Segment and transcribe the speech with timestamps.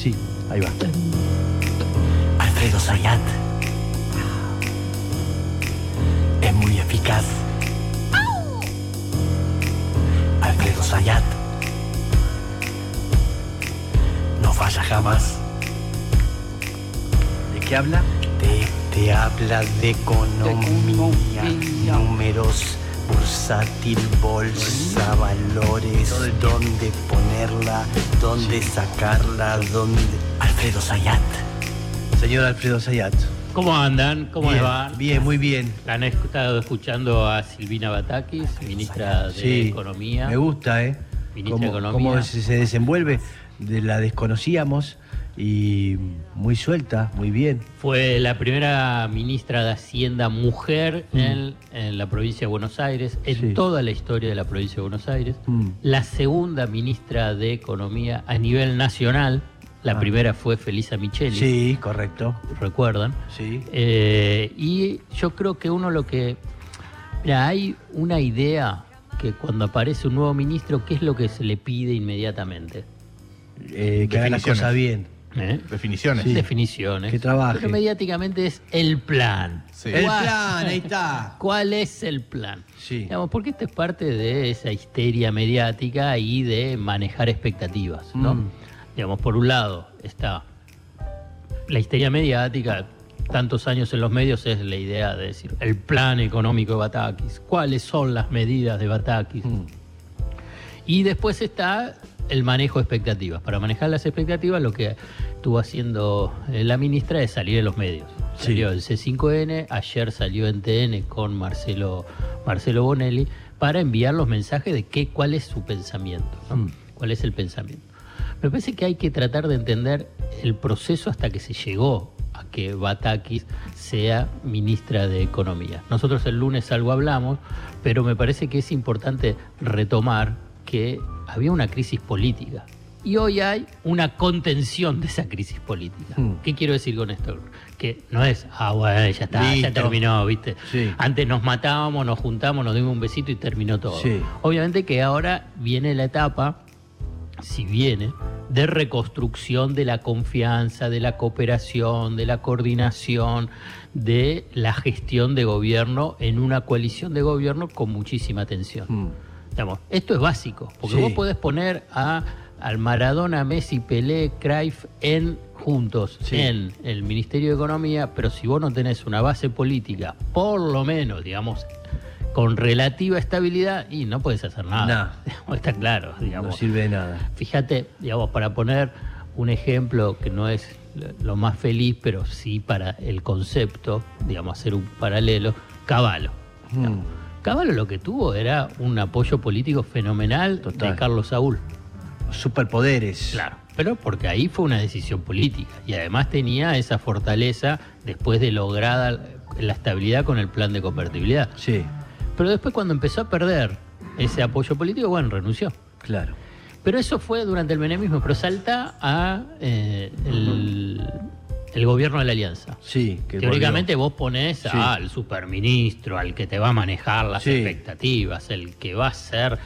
[0.00, 0.14] Sí,
[0.48, 0.70] ahí va.
[2.38, 3.20] Alfredo Sayat.
[6.40, 7.24] Es muy eficaz.
[10.40, 11.22] Alfredo Sayat.
[14.40, 15.34] No falla jamás.
[17.52, 18.02] ¿De qué habla?
[18.40, 21.92] Te, te habla de economía, economía.
[21.92, 22.78] números,
[23.10, 26.10] bursátil, bolsa, valores,
[26.40, 27.84] dónde ponerla,
[28.20, 30.00] dónde sacarla, dónde...
[30.38, 31.20] Alfredo Sayat.
[32.18, 33.14] Señor Alfredo Sayat.
[33.52, 34.26] ¿Cómo andan?
[34.32, 34.92] ¿Cómo bien, les va?
[34.96, 35.72] Bien, muy bien.
[35.86, 40.28] Han estado escuchando a Silvina Batakis, ministra de Sí, Economía.
[40.28, 40.96] Me gusta, ¿eh?
[41.34, 42.10] Ministra de Cómo, Economía.
[42.12, 43.20] cómo se, se desenvuelve.
[43.58, 44.96] De la desconocíamos
[45.36, 45.96] y
[46.34, 47.60] muy suelta, muy bien.
[47.78, 51.18] Fue la primera ministra de Hacienda mujer Mm.
[51.18, 53.54] en, en la provincia de Buenos Aires, en Sí.
[53.54, 55.36] toda la historia de la provincia de Buenos Aires.
[55.46, 55.68] Mm.
[55.82, 59.42] La segunda ministra de Economía a nivel nacional.
[59.82, 59.98] La Ah.
[60.00, 62.34] primera fue Felisa Micheli, Sí, correcto.
[62.60, 63.14] recuerdan.
[63.34, 63.62] Sí.
[63.72, 66.36] Eh, y yo creo que uno lo que...
[67.24, 68.84] Mira, hay una idea
[69.20, 72.84] que cuando aparece un nuevo ministro, ¿qué es lo que se le pide inmediatamente?
[73.72, 75.06] Eh, que haga las cosas bien.
[75.36, 75.60] ¿Eh?
[75.70, 76.24] Definiciones.
[76.24, 76.32] Sí.
[76.32, 77.12] Definiciones.
[77.12, 77.58] Que trabaje.
[77.60, 79.64] Pero mediáticamente es el plan.
[79.72, 79.90] Sí.
[79.90, 81.36] El ¿Cuál- plan, ahí está.
[81.38, 82.64] ¿Cuál es el plan?
[82.78, 82.98] Sí.
[83.00, 88.34] Digamos, porque esto es parte de esa histeria mediática y de manejar expectativas, ¿no?
[88.34, 88.50] Mm.
[88.96, 90.42] Digamos, por un lado está
[91.68, 92.86] la histeria mediática,
[93.30, 97.40] tantos años en los medios es la idea de decir el plan económico de Batakis,
[97.46, 99.44] cuáles son las medidas de Batakis.
[99.44, 99.66] Mm.
[100.86, 101.94] Y después está
[102.30, 103.42] el manejo de expectativas.
[103.42, 104.96] Para manejar las expectativas lo que
[105.34, 108.06] estuvo haciendo eh, la ministra es salir en los medios.
[108.36, 108.46] Sí.
[108.46, 112.06] Salió en C5N, ayer salió en TN con Marcelo,
[112.46, 113.26] Marcelo Bonelli
[113.58, 116.30] para enviar los mensajes de qué, cuál es su pensamiento.
[116.48, 116.56] ¿no?
[116.56, 116.72] Mm.
[116.94, 117.86] ¿Cuál es el pensamiento?
[118.42, 120.08] Me parece que hay que tratar de entender
[120.42, 125.82] el proceso hasta que se llegó a que Batakis sea ministra de Economía.
[125.90, 127.38] Nosotros el lunes algo hablamos,
[127.82, 131.00] pero me parece que es importante retomar que
[131.32, 132.64] había una crisis política.
[133.02, 136.14] Y hoy hay una contención de esa crisis política.
[136.16, 136.34] Hmm.
[136.42, 137.38] ¿Qué quiero decir con esto?
[137.78, 140.54] Que no es, ah, bueno, ya está, ya terminó, ¿viste?
[140.70, 140.92] Sí.
[140.98, 143.98] Antes nos matábamos, nos juntamos, nos dimos un besito y terminó todo.
[144.00, 144.20] Sí.
[144.42, 146.60] Obviamente que ahora viene la etapa,
[147.40, 148.12] si viene,
[148.50, 153.48] de reconstrucción de la confianza, de la cooperación, de la coordinación,
[153.94, 158.86] de la gestión de gobierno en una coalición de gobierno con muchísima tensión.
[158.88, 159.08] Mm.
[159.50, 161.02] Digamos, esto es básico, porque Sí.
[161.02, 162.22] vos podés poner a,
[162.60, 166.36] al Maradona, Messi, Pelé, Cruyff en juntos Sí.
[166.40, 170.84] en el Ministerio de Economía, pero si vos no tenés una base política, por lo
[170.84, 171.66] menos, digamos,
[172.32, 175.16] con relativa estabilidad, y no puedes hacer nada.
[175.52, 176.56] Está claro, No digamos.
[176.56, 177.30] sirve de nada.
[177.34, 178.90] Fíjate, digamos, para poner
[179.36, 180.76] un ejemplo que no es
[181.22, 185.54] lo más feliz, pero sí para el concepto, digamos, hacer un paralelo,
[185.86, 186.30] Caballo.
[186.72, 186.98] Mm.
[187.42, 190.90] Caballo lo que tuvo era un apoyo político fenomenal Total.
[190.90, 191.58] de Carlos Saúl.
[192.30, 193.30] Superpoderes.
[193.32, 193.56] Claro.
[193.76, 199.20] Pero porque ahí fue una decisión política y además tenía esa fortaleza después de lograda
[199.58, 201.48] la estabilidad con el plan de convertibilidad.
[201.56, 201.84] Sí,
[202.36, 203.78] Pero después cuando empezó a perder
[204.18, 205.72] ese apoyo político, bueno, renunció.
[205.98, 206.34] claro.
[206.82, 211.02] Pero eso fue durante el menemismo, pero salta a eh, el,
[211.74, 212.76] el gobierno de la alianza.
[212.80, 214.68] Sí, que Teóricamente vos ponés Sí.
[214.72, 217.50] al superministro, al que te va a manejar las Sí.
[217.50, 219.58] expectativas, el que va a ser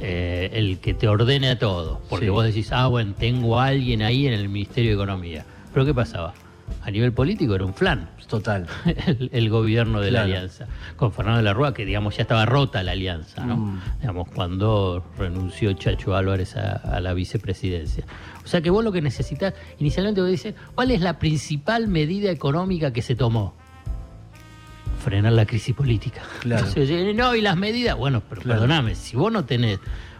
[0.00, 2.00] eh, el que te ordene a todo.
[2.10, 2.30] Porque Sí.
[2.30, 5.44] vos decís, ah, bueno, tengo a alguien ahí en el Ministerio de Economía.
[5.72, 6.34] Pero ¿qué pasaba?
[6.82, 8.08] A nivel político era un flan.
[8.28, 8.66] Total.
[9.06, 10.66] el, el gobierno de la alianza.
[10.96, 13.56] Con Fernando de la Rúa, que digamos ya estaba rota la alianza, ¿no?
[13.56, 13.80] Mm.
[14.00, 18.04] Digamos, cuando renunció Chacho Álvarez a, a la vicepresidencia.
[18.44, 22.30] O sea que vos lo que necesitas, inicialmente vos dices, ¿cuál es la principal medida
[22.30, 23.54] económica que se tomó?
[25.04, 26.22] Frenar la crisis política.
[26.40, 26.66] Claro.
[26.66, 28.60] Entonces, eh, no, y las medidas, bueno, pero Claro.
[28.62, 29.78] perdóname, si vos no tenés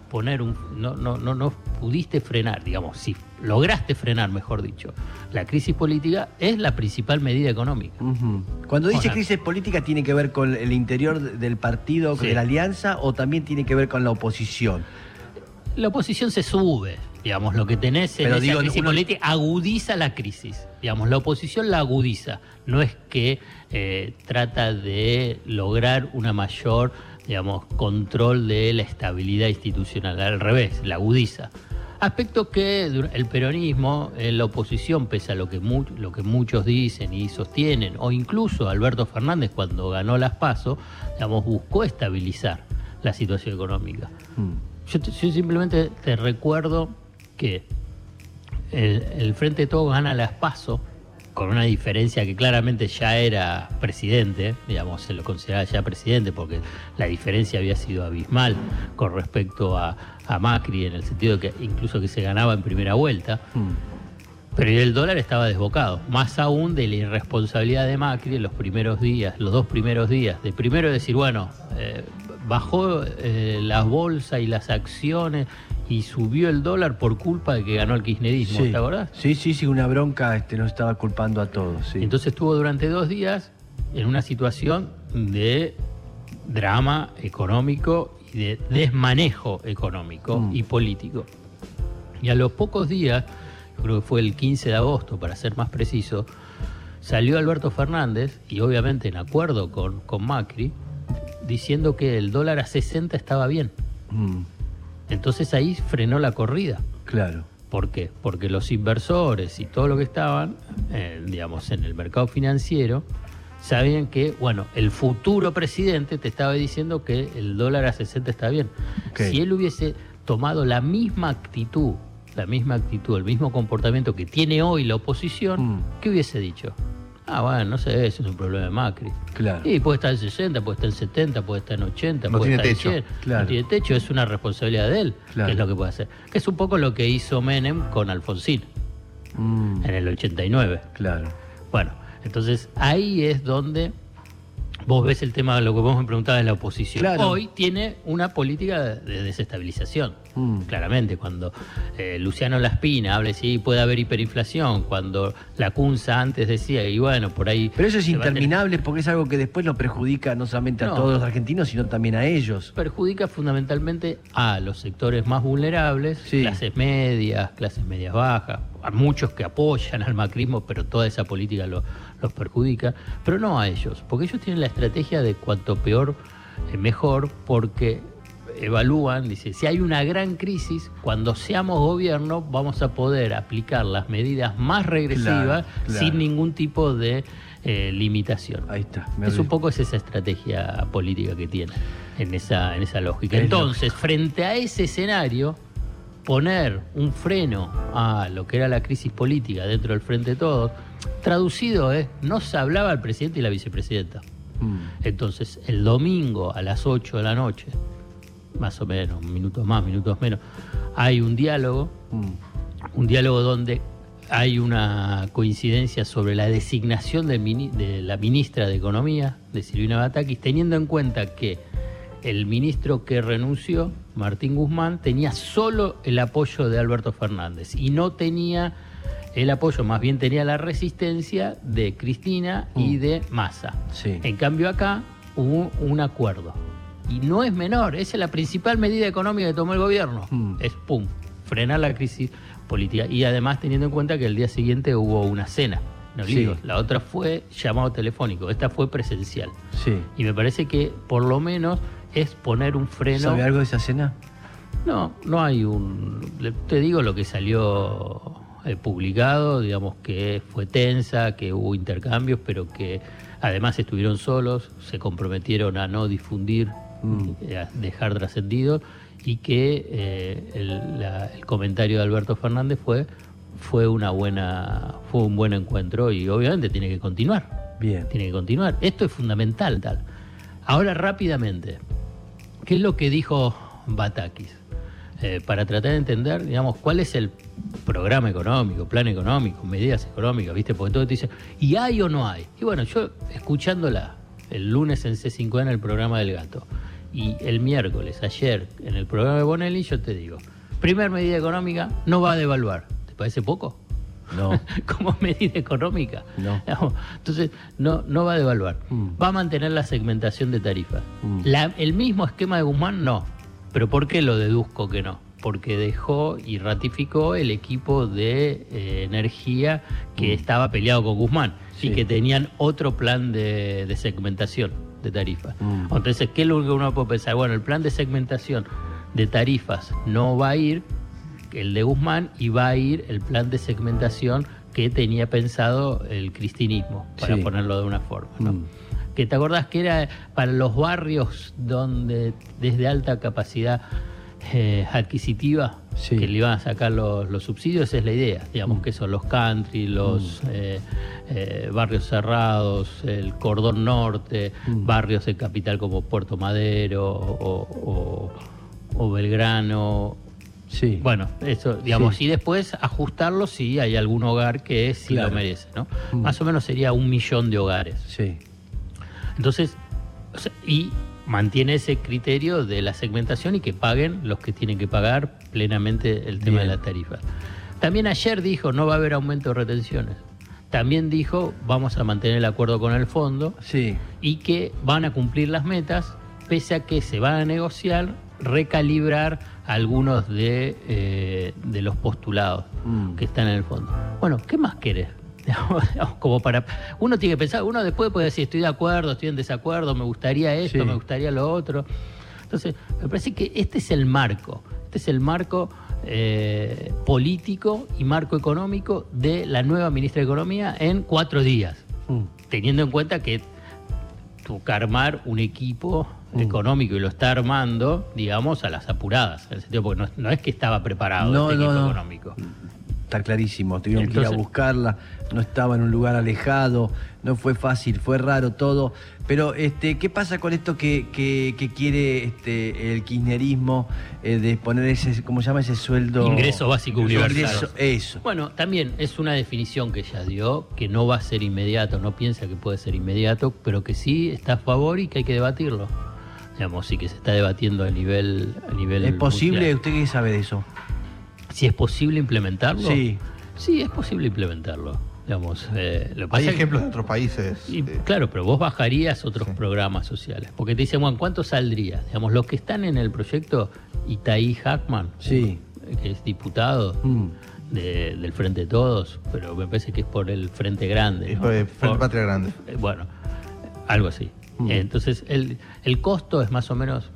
[0.09, 4.93] poner un no, no, no, no pudiste frenar, digamos, si lograste frenar, mejor dicho,
[5.33, 7.97] la crisis política, es la principal medida económica.
[8.67, 12.27] Cuando dice crisis política, ¿tiene que ver con el interior del partido, Sí.
[12.29, 14.85] de la alianza, o también tiene que ver con la oposición?
[15.77, 19.19] La oposición se sube, digamos, lo que tenés en Pero esa digo, crisis uno- política
[19.27, 20.67] agudiza la crisis.
[20.83, 22.41] Digamos, la oposición la agudiza.
[22.67, 23.39] No es que
[23.71, 26.93] eh, trata de lograr una mayor,
[27.27, 30.21] digamos, control de la estabilidad institucional.
[30.21, 31.51] Al revés, la agudiza.
[32.01, 36.65] Aspecto que el peronismo, en la oposición, pese a lo que, mu- lo que muchos
[36.65, 40.79] dicen y sostienen, o incluso Alberto Fernández cuando ganó las PASO,
[41.15, 42.63] digamos, buscó estabilizar
[43.03, 44.09] la situación económica.
[44.37, 44.53] Mm.
[44.93, 46.89] Yo, te- yo simplemente te recuerdo
[47.39, 47.63] que
[48.73, 50.83] el, el Frente de Todos gana las PASO
[51.39, 56.59] con una diferencia que claramente ya era presidente, digamos, se lo consideraba ya presidente porque
[56.97, 58.57] la diferencia había sido abismal
[58.97, 59.97] con respecto a,
[60.27, 63.41] a Macri en el sentido de que incluso que se ganaba en primera vuelta.
[63.55, 63.69] Mm.
[64.57, 69.01] Pero el dólar estaba desbocado, más aún de la irresponsabilidad de Macri en los primeros
[69.01, 72.03] días, los dos primeros días, de primero decir, bueno, eh,
[72.49, 75.47] bajó eh, la bolsa y las acciones
[75.89, 78.71] y subió el dólar por culpa de que ganó el kirchnerismo, Sí.
[78.71, 79.09] ¿te acordás?
[79.13, 81.87] Sí, sí, sí, una bronca este, nos estaba culpando a todos.
[81.89, 82.03] Sí.
[82.03, 83.51] Entonces estuvo durante dos días
[83.95, 85.75] en una situación de
[86.47, 90.57] drama económico y de desmanejo económico Mm.
[90.57, 91.25] y político.
[92.21, 93.25] Y a los pocos días,
[93.77, 96.27] yo creo que fue el 15 de agosto, para ser más preciso,
[97.01, 100.73] salió Alberto Fernández, y obviamente en acuerdo con, con Macri,
[101.47, 103.71] diciendo que el dólar a 60 estaba bien.
[104.11, 104.41] Mm,
[105.11, 106.81] Entonces ahí frenó la corrida.
[107.05, 107.45] claro.
[107.69, 108.11] ¿Por qué?
[108.23, 110.57] Porque los inversores y todo lo que estaban,
[110.91, 113.03] eh, digamos, en el mercado financiero,
[113.61, 118.49] sabían que, bueno, el futuro presidente te estaba diciendo que el dólar a 60 está
[118.49, 118.71] bien.
[119.15, 119.95] Si él hubiese
[120.25, 121.93] tomado la misma actitud,
[122.37, 125.83] la misma actitud, el mismo comportamiento que tiene hoy la oposición, Mm.
[126.01, 126.73] ¿qué hubiese dicho?
[127.31, 129.13] Ah, bueno, no sé, ese es un problema de Macri.
[129.35, 129.61] Claro.
[129.69, 132.57] Y puede estar en 60, puede estar en 70, puede estar en 80, No puede
[132.57, 133.07] tiene estar en techo.
[133.13, 133.21] 100.
[133.23, 133.41] Claro.
[133.43, 135.47] No tiene techo, es una responsabilidad de él, Claro.
[135.47, 136.09] que es lo que puede hacer.
[136.33, 138.63] Que es un poco lo que hizo Menem con Alfonsín
[139.37, 140.81] Mm, en el 89.
[140.95, 141.29] claro.
[141.71, 141.93] Bueno,
[142.25, 143.93] entonces ahí es donde
[144.89, 147.03] vos ves el tema de lo que vos me preguntabas de la oposición.
[147.03, 147.29] Claro.
[147.29, 150.15] Hoy tiene una política de- de desestabilización.
[150.35, 150.61] Mm.
[150.63, 151.53] Claramente, cuando
[151.99, 157.29] eh, Luciano Laspina habla sí puede haber hiperinflación, cuando la CUNSA antes decía, y bueno,
[157.29, 157.71] por ahí...
[157.77, 160.89] Pero eso es tener- interminable porque es algo que después nos perjudica no solamente a
[160.89, 160.95] No.
[160.95, 162.73] todos los argentinos, sino también a ellos.
[162.75, 166.41] perjudica fundamentalmente a los sectores más vulnerables, Sí.
[166.41, 171.67] clases medias, clases medias bajas, a muchos que apoyan al macrismo, pero toda esa política
[171.67, 171.83] lo-
[172.21, 172.95] los perjudica,
[173.25, 176.15] pero no a ellos, porque ellos tienen la estrategia de cuanto peor,
[176.73, 178.01] eh, mejor, porque
[178.61, 184.09] evalúan, dice, si hay una gran crisis, cuando seamos gobierno vamos a poder aplicar las
[184.09, 185.19] medidas más regresivas
[185.65, 186.01] Claro, claro.
[186.01, 187.25] sin ningún tipo de
[187.65, 188.65] eh, limitación.
[188.69, 189.07] Ahí está.
[189.19, 191.73] me Es un poco es esa estrategia política que tiene
[192.19, 193.37] en esa, en esa lógica.
[193.37, 195.57] Es Entonces, frente a ese escenario,
[196.39, 200.71] poner un freno a lo que era la crisis política dentro del Frente de Todos,
[201.23, 204.21] traducido es, no se hablaba el presidente y la vicepresidenta.
[204.61, 207.65] Mm, Entonces, el domingo a las 8 de la noche,
[208.59, 210.39] más o menos, minutos más, minutos menos,
[210.97, 212.27] hay un diálogo mm,
[213.01, 213.81] un diálogo donde
[214.29, 220.39] hay una coincidencia sobre la designación mini- de la ministra de Economía, de Silvina Batakis,
[220.43, 221.57] teniendo en cuenta que
[222.23, 228.13] el ministro que renunció, Martín Guzmán, tenía solo el apoyo de Alberto Fernández y no
[228.13, 228.75] tenía
[229.35, 233.01] el apoyo, más bien tenía la resistencia de Cristina y Mm.
[233.01, 233.75] de Massa.
[233.93, 234.19] Sí.
[234.23, 235.03] En cambio acá
[235.37, 236.55] hubo un acuerdo.
[237.09, 240.27] Y no es menor, esa es la principal medida económica que tomó el gobierno.
[240.31, 240.57] Mm.
[240.61, 241.07] Es pum,
[241.45, 242.31] frenar la crisis
[242.67, 243.07] política.
[243.07, 245.81] Y además teniendo en cuenta que el día siguiente hubo una cena.
[246.17, 246.51] en Sí.
[246.65, 249.51] La otra fue llamado telefónico, esta fue presencial.
[249.73, 249.93] sí.
[250.17, 251.79] Y me parece que por lo menos
[252.21, 253.21] es poner un freno.
[253.21, 254.13] ¿Sabe algo de esa cena?
[254.87, 256.21] No, no hay un.
[256.69, 258.21] Te digo lo que salió
[258.65, 263.01] eh, publicado, digamos que fue tensa, que hubo intercambios, pero que
[263.41, 266.69] además estuvieron solos, se comprometieron a no difundir,
[267.01, 267.31] Mm.
[267.57, 268.83] a dejar trascendido,
[269.25, 273.07] y que eh, el, la- el comentario de Alberto Fernández fue
[273.61, 278.09] fue una buena fue un buen encuentro y obviamente tiene que continuar Bien.
[278.09, 278.77] tiene que continuar.
[278.81, 279.81] Esto es fundamental.
[279.81, 280.01] Tal.
[280.67, 281.79] Ahora rápidamente,
[282.69, 283.55] ¿qué es lo que dijo
[283.87, 284.55] Batakis?
[285.23, 287.31] Eh, para tratar de entender, digamos, cuál es el
[287.87, 290.75] programa económico, plan económico, medidas económicas, ¿viste?
[290.75, 292.47] Porque todo te dice, ¿y hay o no hay?
[292.61, 294.17] Y bueno, yo escuchándola
[294.51, 296.67] el lunes en C5N en el programa del gato
[297.11, 300.37] y el miércoles, ayer, en el programa de Bonelli, yo te digo,
[300.79, 302.87] primer medida económica, no va a devaluar.
[303.07, 303.79] ¿Te parece poco?
[304.37, 304.61] No.
[304.87, 306.25] como medida económica.
[306.37, 306.61] No.
[307.17, 308.79] Entonces, no, no va a devaluar.
[308.91, 309.09] Mm.
[309.21, 311.03] Va a mantener la segmentación de tarifas.
[311.23, 311.41] Mm.
[311.45, 313.25] La- el mismo esquema de Guzmán, no.
[313.73, 315.19] ¿Pero por qué lo deduzco que no?
[315.43, 319.85] Porque dejó y ratificó el equipo de eh, energía
[320.17, 321.81] que estaba peleado con Guzmán Mm.
[321.81, 321.89] Sí.
[321.89, 325.55] y que tenían otro plan de, de segmentación de tarifas.
[325.61, 325.95] Mm.
[325.95, 327.37] Entonces, ¿qué es lo que uno puede pensar?
[327.37, 328.65] Bueno, el plan de segmentación
[329.15, 330.83] de tarifas no va a ir,
[331.53, 336.33] el de Guzmán, y va a ir el plan de segmentación que tenía pensado el
[336.33, 337.43] cristinismo, para Sí.
[337.43, 338.31] ponerlo de una forma.
[338.39, 338.53] ¿no?
[338.53, 338.65] Mm.
[339.15, 343.83] Que te acordás que era para los barrios donde desde alta capacidad
[344.53, 346.17] eh, adquisitiva Sí.
[346.17, 348.45] que le iban a sacar los, los subsidios, esa es la idea.
[348.53, 350.79] Digamos que son los country, los eh,
[351.29, 358.33] eh, barrios cerrados, el cordón norte, barrios de capital como Puerto Madero o, o-
[358.95, 360.17] o Belgrano.
[360.69, 360.99] Sí.
[361.03, 362.25] Bueno, eso, digamos, Sí.
[362.25, 365.29] y después ajustarlo si hay algún hogar que sí Claro.
[365.31, 365.87] lo merece, ¿no?
[366.13, 366.23] Mm.
[366.23, 367.97] Más o menos sería un millón de hogares.
[368.07, 368.39] Sí.
[369.37, 369.77] Entonces,
[370.35, 370.91] o sea, y
[371.27, 376.29] mantiene ese criterio de la segmentación y que paguen los que tienen que pagar plenamente
[376.29, 376.71] el tema Bien.
[376.71, 377.17] de la tarifa.
[377.81, 380.17] También ayer dijo no va a haber aumento de retenciones.
[380.71, 383.97] También dijo vamos a mantener el acuerdo con el fondo Sí.
[384.21, 386.15] y que van a cumplir las metas,
[386.49, 393.15] pese a que se van a negociar, recalibrar algunos de, eh, de los postulados Mm.
[393.17, 393.91] que están en el fondo.
[394.21, 395.09] Bueno, ¿qué más querés?
[396.19, 396.65] Como para
[396.99, 400.05] uno tiene que pensar, uno después puede decir estoy de acuerdo, estoy en desacuerdo, me
[400.05, 400.85] gustaría esto, Sí.
[400.85, 401.85] me gustaría lo otro.
[402.43, 405.69] Entonces, me parece que este es el marco, este es el marco
[406.05, 411.77] eh, político y marco económico de la nueva ministra de Economía en cuatro días
[412.09, 412.23] Mm.
[412.49, 413.43] teniendo en cuenta que
[414.65, 416.41] que armar un equipo Mm.
[416.41, 419.47] económico y lo está armando, digamos, a las apuradas.
[419.51, 422.35] En el sentido, porque no, no es que estaba preparado No, este no, equipo económico.
[423.09, 424.99] Está clarísimo, tuvieron que ir a buscarla,
[425.33, 428.93] no estaba en un lugar alejado, no fue fácil, fue raro todo.
[429.27, 433.89] Pero, este, ¿qué pasa con esto que, que- que quiere este, el kirchnerismo
[434.23, 436.27] eh, de poner ese, ¿cómo se llama ese sueldo?
[436.27, 437.35] Ingreso básico universal.
[437.39, 438.21] Ingreso- eso.
[438.23, 442.15] Bueno, también es una definición que ella dio, que no va a ser inmediato, no
[442.15, 445.33] piensa que puede ser inmediato, pero que sí está a favor y que hay que
[445.33, 445.89] debatirlo.
[446.59, 449.61] Digamos, sí que se está debatiendo a nivel, a nivel ¿Es posible?
[449.61, 449.77] mundial.
[449.77, 450.65] ¿Usted qué sabe de eso?
[451.59, 452.89] Si es posible implementarlo.
[452.89, 453.19] Sí.
[453.57, 454.97] Sí, es posible implementarlo.
[455.27, 457.69] Digamos, eh, lo Hay que- ejemplos de otros países.
[457.69, 459.55] Y, eh, claro, pero vos bajarías otros Sí.
[459.57, 460.53] programas sociales.
[460.57, 462.01] Porque te dicen, bueno, ¿cuánto saldría?
[462.07, 463.73] Digamos, los que están en el proyecto,
[464.07, 465.59] Itaí Hackman, Sí.
[466.01, 467.27] que es diputado Mm.
[467.73, 471.33] de- del Frente de Todos, pero me parece que es por el Frente Grande.
[471.33, 471.43] es ¿no?
[471.43, 472.51] por el Frente Patria Grande.
[472.69, 473.05] eh, Bueno,
[473.89, 474.31] algo así.
[474.59, 474.71] Mm.
[474.71, 477.11] Eh, Entonces, el, el costo es más o menos,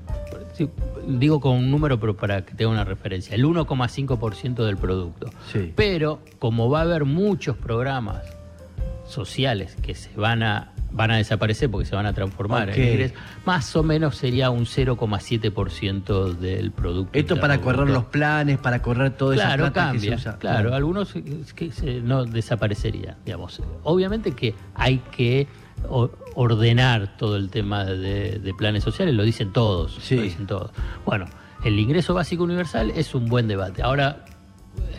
[1.06, 5.30] digo con un número, pero para que tenga una referencia, el 1,5% del producto.
[5.52, 5.72] Sí.
[5.76, 8.22] Pero como va a haber muchos programas
[9.06, 13.16] sociales que se van a van a desaparecer porque se van a transformar en ingresos,
[13.46, 17.18] más o menos sería un 0,7% del producto.
[17.18, 17.92] Esto para correr Bruto.
[17.94, 20.10] los planes, para correr esa Claro, plata que cambia.
[20.10, 20.38] se usa.
[20.38, 21.14] Claro, algunos
[21.54, 23.62] que se- no desaparecería, digamos.
[23.84, 25.46] Obviamente que hay que
[26.34, 30.16] ordenar todo el tema de, de planes sociales, lo dicen todos, Sí.
[30.16, 30.70] lo dicen todos.
[31.04, 31.26] Bueno,
[31.64, 33.82] el ingreso básico universal es un buen debate.
[33.82, 34.24] Ahora,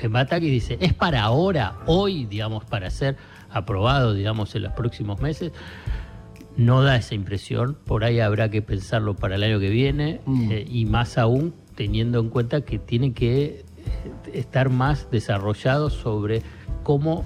[0.02, 3.18] eh, Batakis dice, ¿es para ahora, hoy, digamos, para ser
[3.52, 5.52] aprobado, digamos, en los próximos meses?
[6.56, 10.52] No da esa impresión, por ahí habrá que pensarlo para el año que viene Mm.
[10.52, 13.66] eh, y más aún teniendo en cuenta que tiene que eh,
[14.34, 16.44] estar más desarrollado sobre
[16.84, 17.26] cómo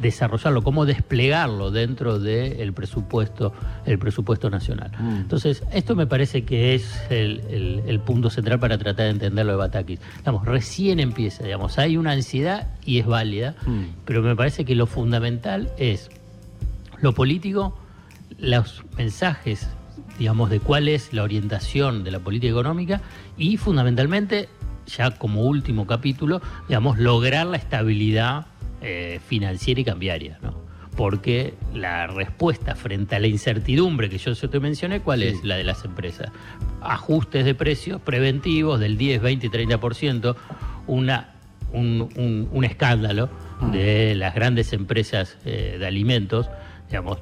[0.00, 3.52] desarrollarlo, cómo desplegarlo dentro del presupuesto,
[3.84, 4.92] el presupuesto nacional.
[4.98, 5.16] Mm.
[5.16, 9.52] Entonces, esto me parece que es el, el- el punto central para tratar de entenderlo
[9.52, 10.00] de Batakis.
[10.18, 13.82] Digamos, recién empieza, digamos, hay una ansiedad y es válida, Mm.
[14.04, 16.10] pero me parece que lo fundamental es
[17.00, 17.76] lo político,
[18.38, 19.68] los mensajes,
[20.18, 23.00] digamos, de cuál es la orientación de la política económica
[23.36, 24.48] y fundamentalmente,
[24.86, 28.46] ya como último capítulo, digamos, lograr la estabilidad
[28.82, 30.66] eh, financiera y cambiaria, ¿no?
[30.96, 35.62] Porque la respuesta frente a la incertidumbre que yo te mencioné, ¿cuál es la de
[35.62, 36.30] las empresas?
[36.80, 40.34] Ajustes de precios preventivos del 10, 20, 30%,
[40.88, 41.34] una,
[41.72, 43.28] un, un- un escándalo
[43.72, 46.50] de las grandes empresas eh, de alimentos,
[46.88, 47.18] digamos,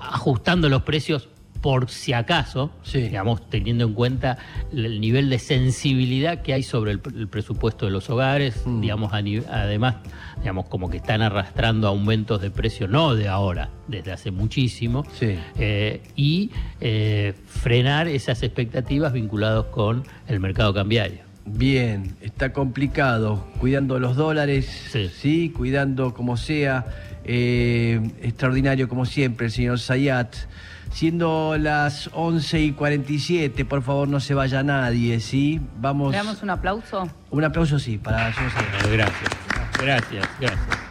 [0.00, 1.28] ajustando los precios
[1.64, 3.00] por si acaso, Sí.
[3.00, 4.36] digamos, teniendo en cuenta
[4.70, 8.82] el nivel de sensibilidad que hay sobre el, el presupuesto de los hogares, Mm.
[8.82, 9.94] digamos, además,
[10.40, 15.38] digamos, como que están arrastrando aumentos de precio, no de ahora, desde hace muchísimo, Sí.
[15.58, 16.50] eh, y
[16.82, 21.20] eh, frenar esas expectativas vinculadas con el mercado cambiario.
[21.46, 25.48] Bien, está complicado, cuidando los dólares, sí, Sí.
[25.56, 26.84] cuidando como sea,
[27.24, 30.36] eh, extraordinario como siempre el señor Sayat.
[30.94, 35.60] Siendo las 11 y 47, por favor no se vaya nadie, ¿sí?
[35.80, 37.08] Vamos, Le damos un aplauso.
[37.30, 38.92] un aplauso sí, para Sayat.
[38.92, 39.30] Gracias,
[39.76, 40.83] gracias, gracias.